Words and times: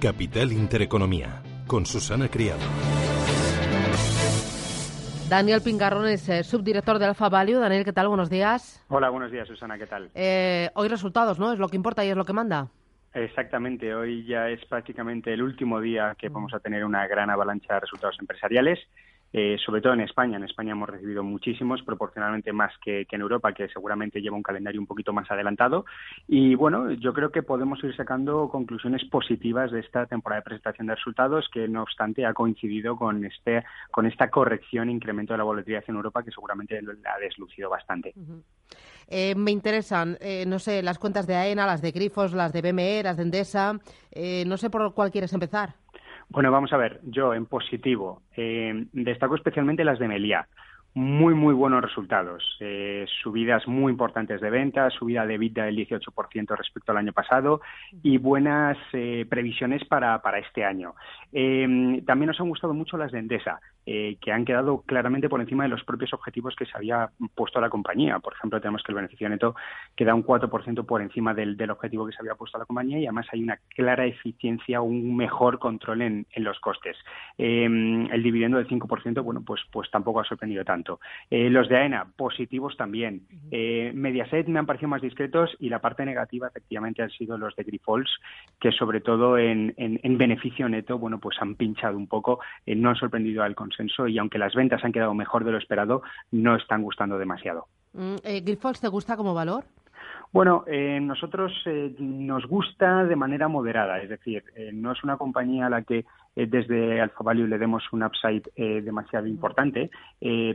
Capital 0.00 0.52
Intereconomía, 0.52 1.42
con 1.66 1.84
Susana 1.84 2.28
Criado. 2.28 2.60
Daniel 5.28 5.60
Pingarrón 5.60 6.06
es 6.06 6.28
eh, 6.28 6.44
subdirector 6.44 7.00
de 7.00 7.06
Alfa 7.06 7.28
Value. 7.28 7.58
Daniel, 7.58 7.84
¿qué 7.84 7.92
tal? 7.92 8.06
Buenos 8.06 8.30
días. 8.30 8.84
Hola, 8.88 9.10
buenos 9.10 9.32
días, 9.32 9.48
Susana, 9.48 9.76
¿qué 9.76 9.86
tal? 9.86 10.08
Eh, 10.14 10.70
hoy 10.74 10.86
resultados, 10.86 11.40
¿no? 11.40 11.52
Es 11.52 11.58
lo 11.58 11.68
que 11.68 11.76
importa 11.76 12.04
y 12.04 12.10
es 12.10 12.16
lo 12.16 12.24
que 12.24 12.32
manda. 12.32 12.68
Exactamente, 13.12 13.92
hoy 13.92 14.24
ya 14.24 14.48
es 14.48 14.64
prácticamente 14.66 15.32
el 15.32 15.42
último 15.42 15.80
día 15.80 16.14
que 16.16 16.28
vamos 16.28 16.54
a 16.54 16.60
tener 16.60 16.84
una 16.84 17.06
gran 17.08 17.28
avalancha 17.28 17.74
de 17.74 17.80
resultados 17.80 18.16
empresariales. 18.20 18.78
Eh, 19.30 19.58
sobre 19.64 19.82
todo 19.82 19.92
en 19.92 20.00
España. 20.00 20.38
En 20.38 20.44
España 20.44 20.72
hemos 20.72 20.88
recibido 20.88 21.22
muchísimos, 21.22 21.82
proporcionalmente 21.82 22.52
más 22.52 22.72
que, 22.82 23.06
en 23.10 23.20
Europa, 23.20 23.52
que 23.52 23.68
seguramente 23.68 24.22
lleva 24.22 24.36
un 24.36 24.42
calendario 24.42 24.80
un 24.80 24.86
poquito 24.86 25.12
más 25.12 25.30
adelantado. 25.30 25.84
Y 26.26 26.54
bueno, 26.54 26.90
yo 26.92 27.12
creo 27.12 27.30
que 27.30 27.42
podemos 27.42 27.82
ir 27.84 27.94
sacando 27.94 28.48
conclusiones 28.48 29.04
positivas 29.04 29.70
de 29.70 29.80
esta 29.80 30.06
temporada 30.06 30.40
de 30.40 30.44
presentación 30.44 30.86
de 30.86 30.94
resultados, 30.94 31.48
que 31.52 31.68
no 31.68 31.82
obstante 31.82 32.24
ha 32.24 32.32
coincidido 32.32 32.96
con, 32.96 33.22
este, 33.24 33.64
con 33.90 34.06
esta 34.06 34.30
corrección, 34.30 34.88
incremento 34.88 35.34
de 35.34 35.38
la 35.38 35.44
volatilidad 35.44 35.84
en 35.86 35.96
Europa, 35.96 36.22
que 36.22 36.30
seguramente 36.30 36.80
la 36.80 37.14
ha 37.14 37.18
deslucido 37.18 37.68
bastante. 37.68 38.14
Eh, 39.08 39.34
me 39.34 39.50
interesan, 39.50 40.16
eh, 40.20 40.44
no 40.46 40.58
sé, 40.58 40.82
las 40.82 40.98
cuentas 40.98 41.26
de 41.26 41.34
AENA, 41.34 41.66
las 41.66 41.82
de 41.82 41.90
Grifos, 41.90 42.32
las 42.32 42.52
de 42.52 42.62
BME, 42.62 43.02
las 43.02 43.18
de 43.18 43.24
Endesa. 43.24 43.74
no 44.46 44.56
sé 44.56 44.70
por 44.70 44.94
cuál 44.94 45.10
quieres 45.10 45.34
empezar. 45.34 45.74
Bueno, 46.30 46.50
vamos 46.50 46.72
a 46.72 46.76
ver, 46.76 47.00
yo 47.04 47.32
en 47.32 47.46
positivo 47.46 48.22
eh, 48.36 48.86
destaco 48.92 49.34
especialmente 49.34 49.84
las 49.84 49.98
de 49.98 50.08
Meliá. 50.08 50.46
Muy, 50.94 51.34
muy 51.34 51.54
buenos 51.54 51.82
resultados. 51.82 52.56
Eh, 52.60 53.06
subidas 53.22 53.66
muy 53.68 53.92
importantes 53.92 54.40
de 54.40 54.50
ventas, 54.50 54.92
subida 54.94 55.26
de 55.26 55.38
vida 55.38 55.64
del 55.64 55.76
18% 55.76 56.56
respecto 56.56 56.92
al 56.92 56.98
año 56.98 57.12
pasado 57.12 57.60
y 58.02 58.18
buenas 58.18 58.76
eh, 58.92 59.24
previsiones 59.28 59.84
para, 59.84 60.20
para 60.20 60.38
este 60.38 60.64
año. 60.64 60.94
también 61.30 62.26
nos 62.26 62.40
han 62.40 62.48
gustado 62.48 62.74
mucho 62.74 62.96
las 62.96 63.12
de 63.12 63.20
Endesa. 63.20 63.60
Eh, 63.90 64.18
que 64.20 64.32
han 64.32 64.44
quedado 64.44 64.82
claramente 64.82 65.30
por 65.30 65.40
encima 65.40 65.62
de 65.62 65.70
los 65.70 65.82
propios 65.82 66.12
objetivos 66.12 66.54
que 66.54 66.66
se 66.66 66.76
había 66.76 67.08
puesto 67.34 67.58
la 67.58 67.70
compañía. 67.70 68.18
Por 68.18 68.34
ejemplo, 68.34 68.60
tenemos 68.60 68.82
que 68.82 68.92
el 68.92 68.96
beneficio 68.96 69.26
neto 69.30 69.54
queda 69.96 70.14
un 70.14 70.22
4% 70.22 70.84
por 70.84 71.00
encima 71.00 71.32
del, 71.32 71.56
objetivo 71.70 72.04
que 72.04 72.12
se 72.12 72.20
había 72.20 72.34
puesto 72.34 72.58
la 72.58 72.66
compañía 72.66 72.98
y 72.98 73.06
además 73.06 73.28
hay 73.32 73.42
una 73.42 73.58
clara 73.74 74.04
eficiencia, 74.04 74.82
un 74.82 75.16
mejor 75.16 75.58
control 75.58 76.02
en, 76.02 76.26
los 76.36 76.60
costes. 76.60 76.98
Em, 77.38 78.10
el 78.12 78.22
dividendo 78.22 78.58
del 78.58 78.68
5%, 78.68 79.22
bueno, 79.22 79.42
pues, 79.42 79.62
pues 79.72 79.90
tampoco 79.90 80.20
ha 80.20 80.24
sorprendido 80.24 80.66
tanto. 80.66 81.00
Eh, 81.30 81.48
los 81.48 81.66
de 81.70 81.78
AENA, 81.78 82.08
positivos 82.14 82.76
también. 82.76 83.22
Eh, 83.50 83.90
Mediaset 83.94 84.48
me 84.48 84.58
han 84.58 84.66
parecido 84.66 84.90
más 84.90 85.00
discretos 85.00 85.56
y 85.60 85.70
la 85.70 85.80
parte 85.80 86.04
negativa, 86.04 86.48
efectivamente, 86.48 87.00
han 87.00 87.10
sido 87.10 87.38
los 87.38 87.56
de 87.56 87.64
Grifols, 87.64 88.10
que 88.60 88.70
sobre 88.70 89.00
todo 89.00 89.38
en, 89.38 89.74
beneficio 90.18 90.68
neto, 90.68 90.98
bueno, 90.98 91.18
pues 91.18 91.40
han 91.40 91.54
pinchado 91.54 91.96
un 91.96 92.06
poco, 92.06 92.40
no 92.66 92.90
han 92.90 92.96
sorprendido 92.96 93.42
al 93.42 93.54
y 94.08 94.18
aunque 94.18 94.38
las 94.38 94.54
ventas 94.54 94.84
han 94.84 94.92
quedado 94.92 95.14
mejor 95.14 95.44
de 95.44 95.52
lo 95.52 95.58
esperado, 95.58 96.02
no 96.30 96.56
están 96.56 96.82
gustando 96.82 97.18
demasiado. 97.18 97.66
Mm, 97.92 98.16
eh, 98.24 98.42
¿te 98.80 98.88
gusta 98.88 99.16
como 99.16 99.34
valor? 99.34 99.64
Bueno, 100.30 100.64
eh, 100.66 101.00
nosotros 101.00 101.52
eh, 101.64 101.94
nos 101.98 102.46
gusta 102.46 103.04
de 103.04 103.16
manera 103.16 103.48
moderada, 103.48 103.98
es 104.00 104.10
decir, 104.10 104.44
eh, 104.54 104.70
no 104.74 104.92
es 104.92 105.02
una 105.02 105.16
compañía 105.16 105.66
a 105.66 105.70
la 105.70 105.82
que 105.82 106.04
desde 106.34 107.00
Alfa 107.00 107.24
Value 107.24 107.46
le 107.46 107.58
demos 107.58 107.84
un 107.92 108.02
upside 108.02 108.42
demasiado 108.82 109.26
importante, 109.26 109.90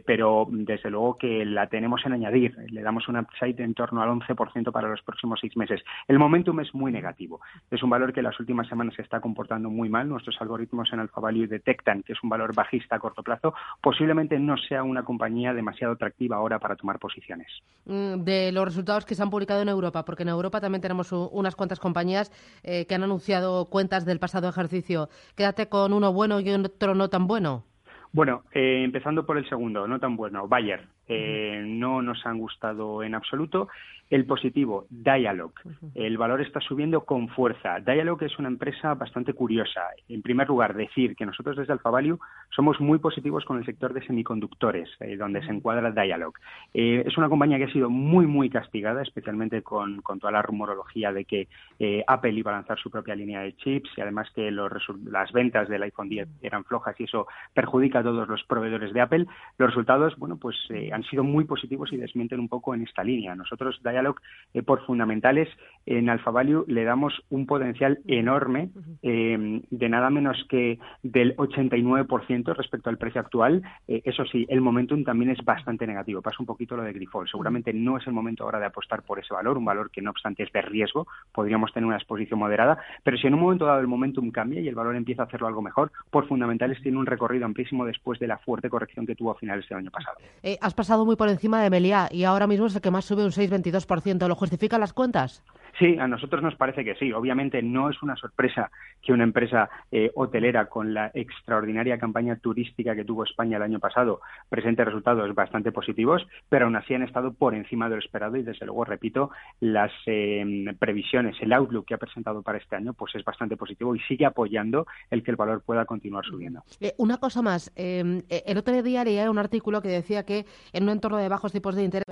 pero 0.05 0.47
desde 0.49 0.89
luego 0.89 1.17
que 1.17 1.45
la 1.45 1.67
tenemos 1.67 2.05
en 2.05 2.13
añadir, 2.13 2.55
le 2.69 2.81
damos 2.81 3.07
un 3.07 3.17
upside 3.17 3.61
en 3.61 3.73
torno 3.73 4.01
al 4.01 4.09
11% 4.09 4.71
para 4.71 4.89
los 4.89 5.01
próximos 5.01 5.39
seis 5.41 5.55
meses. 5.57 5.81
El 6.07 6.19
momentum 6.19 6.59
es 6.59 6.73
muy 6.73 6.91
negativo, 6.91 7.41
es 7.69 7.83
un 7.83 7.89
valor 7.89 8.13
que 8.13 8.21
las 8.21 8.39
últimas 8.39 8.67
semanas 8.67 8.95
se 8.95 9.01
está 9.01 9.19
comportando 9.19 9.69
muy 9.69 9.89
mal, 9.89 10.07
nuestros 10.07 10.37
algoritmos 10.39 10.91
en 10.93 10.99
Alfa 10.99 11.21
Value 11.21 11.47
detectan 11.47 12.03
que 12.03 12.13
es 12.13 12.23
un 12.23 12.29
valor 12.29 12.53
bajista 12.55 12.95
a 12.95 12.99
corto 12.99 13.23
plazo, 13.23 13.53
posiblemente 13.81 14.39
no 14.39 14.57
sea 14.57 14.83
una 14.83 15.03
compañía 15.03 15.53
demasiado 15.53 15.93
atractiva 15.93 16.37
ahora 16.37 16.59
para 16.59 16.75
tomar 16.75 16.99
posiciones. 16.99 17.47
Mm, 17.85 18.23
de 18.23 18.51
los 18.51 18.65
resultados 18.65 19.05
que 19.05 19.15
se 19.15 19.23
han 19.23 19.29
publicado 19.29 19.61
en 19.61 19.69
Europa? 19.69 20.05
Porque 20.05 20.23
en 20.23 20.29
Europa 20.29 20.61
también 20.61 20.81
tenemos 20.81 21.11
unas 21.11 21.55
cuantas 21.55 21.79
compañías 21.79 22.31
eh, 22.63 22.85
que 22.85 22.95
han 22.95 23.03
anunciado 23.03 23.65
cuentas 23.65 24.05
del 24.05 24.19
pasado 24.19 24.47
ejercicio. 24.47 25.09
Quédate 25.35 25.62
con 25.69 25.93
uno 25.93 26.13
bueno 26.13 26.39
y 26.39 26.49
otro 26.51 26.95
no 26.95 27.09
tan 27.09 27.27
bueno. 27.27 27.63
Bueno, 28.11 28.43
eh, 28.53 28.83
empezando 28.83 29.25
por 29.25 29.37
el 29.37 29.47
segundo, 29.49 29.87
no 29.87 29.99
tan 29.99 30.15
bueno, 30.15 30.47
Bayer. 30.47 30.87
Eh, 31.07 31.63
no 31.65 32.01
nos 32.01 32.25
han 32.25 32.37
gustado 32.39 33.03
en 33.03 33.15
absoluto. 33.15 33.67
El 34.09 34.25
positivo, 34.25 34.85
Dialog. 34.91 35.53
El 35.95 36.19
valor 36.19 36.39
está 36.41 36.59
subiendo 36.59 37.03
con 37.03 37.29
fuerza. 37.29 37.79
Dialog 37.79 38.21
es 38.21 38.37
una 38.37 38.47
empresa 38.47 38.93
bastante 38.93 39.33
curiosa. 39.33 39.81
En 40.07 40.21
primer 40.21 40.47
lugar, 40.47 40.75
decir 40.75 41.15
que 41.15 41.25
nosotros 41.25 41.57
desde 41.57 41.73
Alfa 41.73 41.89
Value 41.89 42.19
somos 42.55 42.79
muy 42.79 42.99
positivos 42.99 43.43
con 43.43 43.57
el 43.57 43.65
sector 43.65 43.91
de 43.91 44.05
semiconductores, 44.05 44.89
eh, 44.99 45.17
donde 45.17 45.43
se 45.43 45.51
encuadra 45.51 45.89
Dialog. 45.89 46.35
Eh, 46.75 47.03
es 47.07 47.17
una 47.17 47.27
compañía 47.27 47.57
que 47.57 47.63
ha 47.63 47.73
sido 47.73 47.89
muy, 47.89 48.27
muy 48.27 48.51
castigada, 48.51 49.01
especialmente 49.01 49.63
con, 49.63 50.03
toda 50.03 50.31
la 50.31 50.43
rumorología 50.43 51.11
de 51.11 51.25
que 51.25 51.47
eh, 51.79 52.03
Apple 52.05 52.33
iba 52.33 52.51
a 52.51 52.55
lanzar 52.55 52.77
su 52.77 52.91
propia 52.91 53.15
línea 53.15 53.41
de 53.41 53.55
chips 53.55 53.89
y 53.97 54.01
además 54.01 54.29
que 54.35 54.51
las 54.51 55.31
ventas 55.31 55.67
del 55.69 55.81
iPhone 55.81 56.09
10 56.09 56.27
eran 56.43 56.65
flojas 56.65 56.95
y 56.99 57.05
eso 57.05 57.25
perjudica 57.55 57.99
a 57.99 58.03
todos 58.03 58.27
los 58.27 58.43
proveedores 58.43 58.93
de 58.93 59.01
Apple. 59.01 59.25
Los 59.57 59.69
resultados, 59.69 60.15
bueno, 60.17 60.37
pues 60.37 60.55
han 60.93 61.03
sido 61.03 61.23
muy 61.23 61.45
positivos 61.45 61.91
y 61.91 61.97
desmienten 61.97 62.39
un 62.39 62.47
poco 62.47 62.73
en 62.73 62.83
esta 62.83 63.03
línea. 63.03 63.35
Nosotros, 63.35 63.79
Dialog, 63.83 64.15
eh, 64.53 64.61
por 64.61 64.85
fundamentales, 64.85 65.49
en 65.85 66.09
Alfa 66.09 66.31
Value 66.31 66.65
le 66.67 66.83
damos 66.83 67.13
un 67.29 67.45
potencial 67.45 67.99
enorme 68.07 68.69
eh, 69.01 69.61
de 69.69 69.89
nada 69.89 70.09
menos 70.09 70.45
que 70.49 70.79
del 71.01 71.35
89% 71.35 72.55
respecto 72.55 72.89
al 72.89 72.97
precio 72.97 73.21
actual. 73.21 73.63
Eh, 73.87 74.01
eso 74.05 74.25
sí, 74.25 74.45
el 74.49 74.61
momentum 74.61 75.03
también 75.03 75.31
es 75.31 75.43
bastante 75.43 75.87
negativo. 75.87 76.21
Pasa 76.21 76.37
un 76.39 76.45
poquito 76.45 76.77
lo 76.77 76.83
de 76.83 76.93
Grifol. 76.93 77.27
Seguramente 77.27 77.73
no 77.73 77.97
es 77.97 78.07
el 78.07 78.13
momento 78.13 78.43
ahora 78.43 78.59
de 78.59 78.65
apostar 78.65 79.03
por 79.03 79.19
ese 79.19 79.33
valor, 79.33 79.57
un 79.57 79.65
valor 79.65 79.91
que 79.91 80.01
no 80.01 80.11
obstante 80.11 80.43
es 80.43 80.51
de 80.51 80.61
riesgo. 80.61 81.07
Podríamos 81.33 81.73
tener 81.73 81.87
una 81.87 81.97
exposición 81.97 82.39
moderada, 82.39 82.77
pero 83.03 83.17
si 83.17 83.27
en 83.27 83.33
un 83.33 83.41
momento 83.41 83.65
dado 83.65 83.79
el 83.79 83.87
momentum 83.87 84.31
cambia 84.31 84.61
y 84.61 84.67
el 84.67 84.75
valor 84.75 84.95
empieza 84.95 85.23
a 85.23 85.25
hacerlo 85.25 85.47
algo 85.47 85.61
mejor, 85.61 85.91
por 86.09 86.27
fundamentales 86.27 86.81
tiene 86.81 86.97
un 86.97 87.05
recorrido 87.05 87.45
amplísimo 87.45 87.85
después 87.85 88.19
de 88.19 88.27
la 88.27 88.37
fuerte 88.37 88.69
corrección 88.69 89.05
que 89.05 89.15
tuvo 89.15 89.31
a 89.31 89.35
finales 89.35 89.67
del 89.67 89.79
año 89.79 89.91
pasado. 89.91 90.17
has 90.61 90.73
pasado 90.83 91.05
muy 91.05 91.15
por 91.15 91.29
encima 91.29 91.63
de 91.63 91.69
Meliá 91.69 92.09
y 92.11 92.25
ahora 92.25 92.45
mismo 92.45 92.65
es 92.65 92.75
el 92.75 92.81
que 92.81 92.91
más 92.91 93.05
sube 93.05 93.23
un 93.23 93.31
6,22%. 93.31 94.27
¿Lo 94.27 94.35
justifican 94.35 94.81
las 94.81 94.91
cuentas? 94.91 95.41
Sí, 95.79 95.97
a 95.99 96.07
nosotros 96.07 96.43
nos 96.43 96.55
parece 96.55 96.83
que 96.83 96.95
sí. 96.95 97.11
Obviamente 97.11 97.61
no 97.63 97.89
es 97.89 98.01
una 98.03 98.15
sorpresa 98.15 98.69
que 99.01 99.11
una 99.11 99.23
empresa 99.23 99.69
eh, 99.91 100.11
hotelera 100.15 100.67
con 100.67 100.93
la 100.93 101.11
extraordinaria 101.13 101.97
campaña 101.97 102.35
turística 102.37 102.95
que 102.95 103.03
tuvo 103.03 103.23
España 103.23 103.57
el 103.57 103.63
año 103.63 103.79
pasado 103.79 104.21
presente 104.49 104.85
resultados 104.85 105.33
bastante 105.33 105.71
positivos, 105.71 106.25
pero 106.47 106.65
aún 106.65 106.75
así 106.75 106.93
han 106.93 107.03
estado 107.03 107.33
por 107.33 107.55
encima 107.55 107.89
de 107.89 107.95
lo 107.95 108.01
esperado 108.01 108.37
y 108.37 108.43
desde 108.43 108.65
luego, 108.65 108.85
repito, 108.85 109.31
las 109.59 109.91
em, 110.05 110.75
previsiones, 110.77 111.35
el 111.41 111.53
outlook 111.53 111.85
que 111.85 111.95
ha 111.95 111.97
presentado 111.97 112.43
para 112.43 112.59
este 112.59 112.75
año 112.75 112.93
pues 112.93 113.15
es 113.15 113.23
bastante 113.23 113.57
positivo 113.57 113.95
y 113.95 113.99
sigue 114.01 114.25
apoyando 114.25 114.85
el 115.09 115.23
que 115.23 115.31
el 115.31 115.37
valor 115.37 115.63
pueda 115.63 115.85
continuar 115.85 116.23
subiendo. 116.25 116.63
Eh, 116.79 116.93
una 116.97 117.17
cosa 117.17 117.41
más, 117.41 117.71
em, 117.75 118.21
eh, 118.29 118.43
el 118.45 118.57
otro 118.57 118.81
día 118.81 119.03
leía 119.03 119.29
un 119.29 119.39
artículo 119.39 119.81
que 119.81 119.89
decía 119.89 120.23
que 120.23 120.45
en 120.71 120.83
un 120.83 120.89
entorno 120.89 121.17
de 121.17 121.29
bajos 121.29 121.51
tipos 121.51 121.75
de 121.75 121.83
interés, 121.83 122.03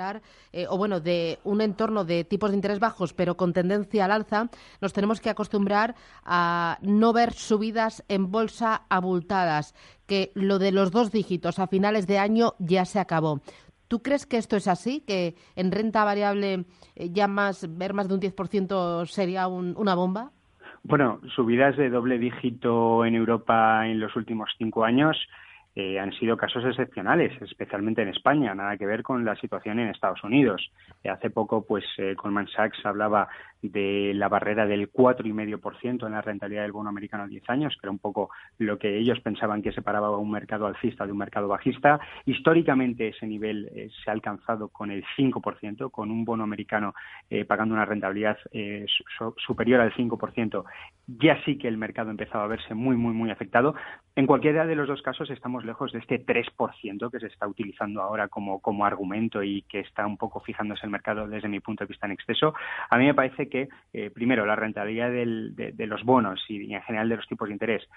o 0.69 0.77
bueno, 0.77 0.99
de 0.99 1.39
un 1.43 1.61
entorno 1.61 2.05
de 2.05 2.23
tipos 2.23 2.49
de 2.51 2.55
interés 2.55 2.79
bajos, 2.79 3.13
pero 3.13 3.35
con 3.35 3.50
tendencia 3.53 4.05
al 4.05 4.11
alza, 4.11 4.49
nos 4.81 4.93
tenemos 4.93 5.21
que 5.21 5.29
acostumbrar 5.29 5.95
a 6.23 6.77
no 6.81 7.13
ver 7.13 7.33
subidas 7.33 8.03
en 8.07 8.31
bolsa 8.31 8.83
abultadas, 8.89 9.73
que 10.07 10.31
lo 10.35 10.59
de 10.59 10.71
los 10.71 10.91
dos 10.91 11.11
dígitos 11.11 11.59
a 11.59 11.67
finales 11.67 12.07
de 12.07 12.19
año 12.19 12.53
ya 12.59 12.85
se 12.85 12.99
acabó. 12.99 13.41
¿Tú 13.87 14.01
crees 14.01 14.25
que 14.25 14.37
esto 14.37 14.55
es 14.55 14.67
así? 14.67 15.01
¿Que 15.05 15.35
en 15.55 15.71
renta 15.71 16.05
variable 16.05 16.65
eh, 16.95 17.09
ya 17.11 17.27
más, 17.27 17.67
ver 17.77 17.93
más 17.93 18.07
de 18.07 18.13
un 18.13 18.21
10% 18.21 19.05
sería 19.05 19.47
una 19.47 19.95
bomba? 19.95 20.31
Bueno, 20.83 21.19
subidas 21.35 21.77
de 21.77 21.89
doble 21.89 22.17
dígito 22.17 23.05
en 23.05 23.15
Europa 23.15 23.85
en 23.87 23.99
los 23.99 24.15
últimos 24.15 24.49
cinco 24.57 24.83
años 24.83 25.17
eh, 25.73 25.99
han 25.99 26.11
sido 26.13 26.35
casos 26.35 26.65
excepcionales, 26.65 27.31
especialmente 27.41 28.01
en 28.01 28.09
España, 28.09 28.53
nada 28.53 28.75
que 28.75 28.85
ver 28.85 29.03
con 29.03 29.23
la 29.23 29.37
situación 29.37 29.79
en 29.79 29.87
Estados 29.87 30.21
Unidos. 30.21 30.69
Eh, 31.01 31.09
hace 31.09 31.29
poco, 31.29 31.65
pues, 31.65 31.85
eh, 31.97 32.13
Goldman 32.15 32.49
Sachs 32.49 32.85
hablaba 32.85 33.29
de 33.61 34.11
la 34.15 34.27
barrera 34.27 34.65
del 34.65 34.91
4,5% 34.91 36.07
en 36.07 36.13
la 36.13 36.21
rentabilidad 36.21 36.63
del 36.63 36.73
bono 36.73 36.89
americano 36.89 37.23
a 37.23 37.27
10 37.27 37.49
años, 37.49 37.73
que 37.79 37.85
era 37.85 37.91
un 37.91 37.99
poco 37.99 38.31
lo 38.57 38.77
que 38.77 38.97
ellos 38.97 39.19
pensaban 39.21 39.61
que 39.61 39.71
separaba 39.71 40.17
un 40.17 40.31
mercado 40.31 40.65
alcista 40.65 41.05
de 41.05 41.13
un 41.13 41.19
mercado 41.19 41.47
bajista. 41.47 41.99
Históricamente 42.25 43.09
ese 43.09 43.27
nivel 43.27 43.69
se 44.03 44.09
ha 44.09 44.13
alcanzado 44.13 44.67
con 44.69 44.91
el 44.91 45.05
5%, 45.15 45.91
con 45.91 46.09
un 46.09 46.25
bono 46.25 46.43
americano 46.43 46.95
pagando 47.47 47.75
una 47.75 47.85
rentabilidad 47.85 48.37
superior 49.37 49.79
al 49.79 49.93
5%. 49.93 50.63
Ya 51.19 51.39
sí 51.45 51.59
que 51.59 51.67
el 51.67 51.77
mercado 51.77 52.09
empezaba 52.09 52.45
a 52.45 52.47
verse 52.47 52.73
muy, 52.73 52.97
muy, 52.97 53.13
muy 53.13 53.29
afectado. 53.29 53.75
En 54.15 54.25
cualquiera 54.25 54.65
de 54.65 54.75
los 54.75 54.87
dos 54.87 55.03
casos 55.03 55.29
estamos 55.29 55.60
lejos 55.65 55.91
de 55.91 55.99
este 55.99 56.25
3% 56.25 57.11
que 57.11 57.19
se 57.19 57.27
está 57.27 57.47
utilizando 57.47 58.01
ahora 58.01 58.27
como, 58.27 58.59
como 58.59 58.85
argumento 58.85 59.43
y 59.43 59.63
que 59.63 59.79
está 59.79 60.05
un 60.05 60.17
poco 60.17 60.39
fijándose 60.39 60.85
el 60.85 60.91
mercado 60.91 61.27
desde 61.27 61.47
mi 61.47 61.59
punto 61.59 61.83
de 61.83 61.89
vista 61.89 62.05
en 62.05 62.13
exceso. 62.13 62.53
A 62.89 62.97
mí 62.97 63.05
me 63.05 63.13
parece 63.13 63.49
que, 63.49 63.69
eh, 63.93 64.09
primero, 64.09 64.45
la 64.45 64.55
rentabilidad 64.55 65.09
de, 65.09 65.71
de, 65.73 65.87
los 65.87 66.03
bonos 66.03 66.39
y 66.47 66.73
en 66.73 66.81
general 66.83 67.09
de 67.09 67.17
los 67.17 67.27
tipos 67.27 67.47
de 67.47 67.53
interés 67.53 67.87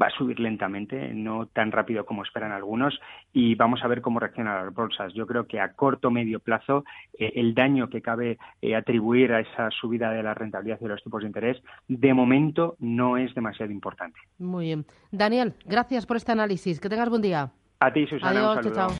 va 0.00 0.06
a 0.06 0.10
subir 0.10 0.40
lentamente, 0.40 1.12
no 1.14 1.46
tan 1.46 1.72
rápido 1.72 2.04
como 2.04 2.22
esperan 2.22 2.52
algunos, 2.52 2.98
y 3.32 3.54
vamos 3.54 3.82
a 3.82 3.88
ver 3.88 4.00
cómo 4.00 4.20
reaccionan 4.20 4.64
las 4.64 4.74
bolsas. 4.74 5.14
Yo 5.14 5.26
creo 5.26 5.46
que 5.46 5.60
a 5.60 5.72
corto 5.72 6.10
medio 6.10 6.40
plazo 6.40 6.84
eh, 7.18 7.32
el 7.36 7.54
daño 7.54 7.88
que 7.88 8.02
cabe 8.02 8.38
eh, 8.60 8.74
atribuir 8.74 9.32
a 9.32 9.40
esa 9.40 9.70
subida 9.70 10.10
de 10.10 10.22
la 10.22 10.34
rentabilidad 10.34 10.80
de 10.80 10.88
los 10.88 11.02
tipos 11.02 11.22
de 11.22 11.28
interés 11.28 11.62
de 11.86 12.14
momento 12.14 12.76
no 12.80 13.16
es 13.16 13.34
demasiado 13.34 13.72
importante. 13.72 14.18
Muy 14.38 14.66
bien. 14.66 14.86
Daniel, 15.10 15.54
gracias 15.64 16.06
por 16.06 16.16
este 16.16 16.32
análisis. 16.32 16.80
Que 16.80 16.88
tengas 16.88 17.07
buen 17.08 17.22
día. 17.22 17.50
A 17.80 17.92
ti, 17.92 18.06
Susana. 18.06 18.30
Adiós, 18.30 18.66
un 18.66 18.74
saludo. 18.74 18.94